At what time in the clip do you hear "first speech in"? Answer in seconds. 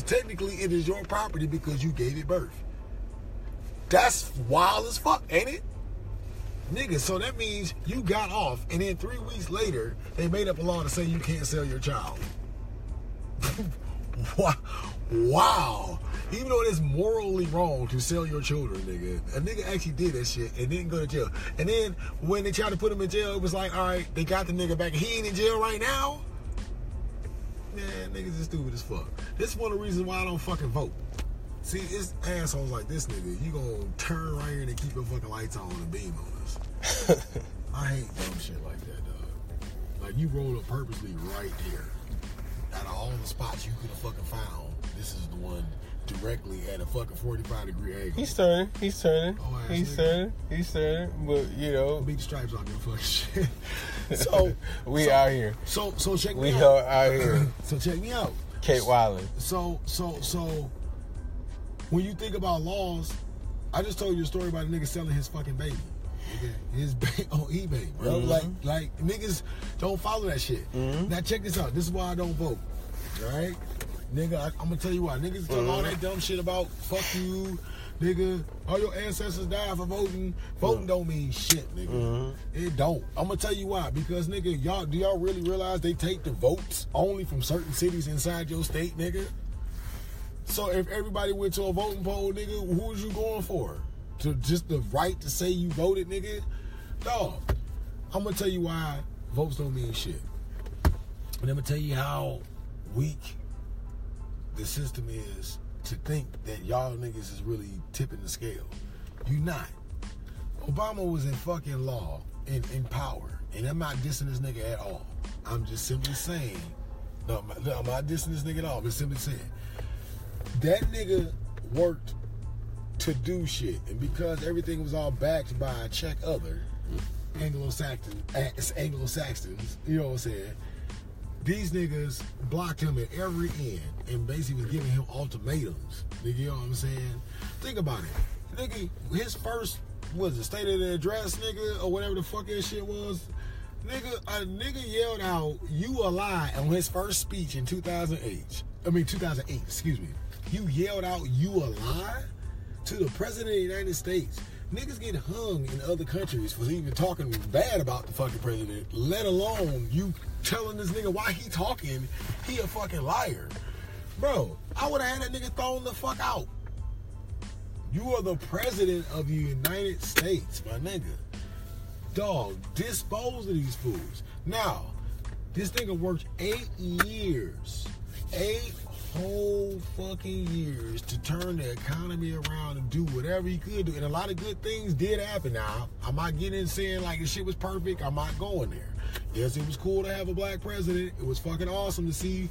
146.86-147.66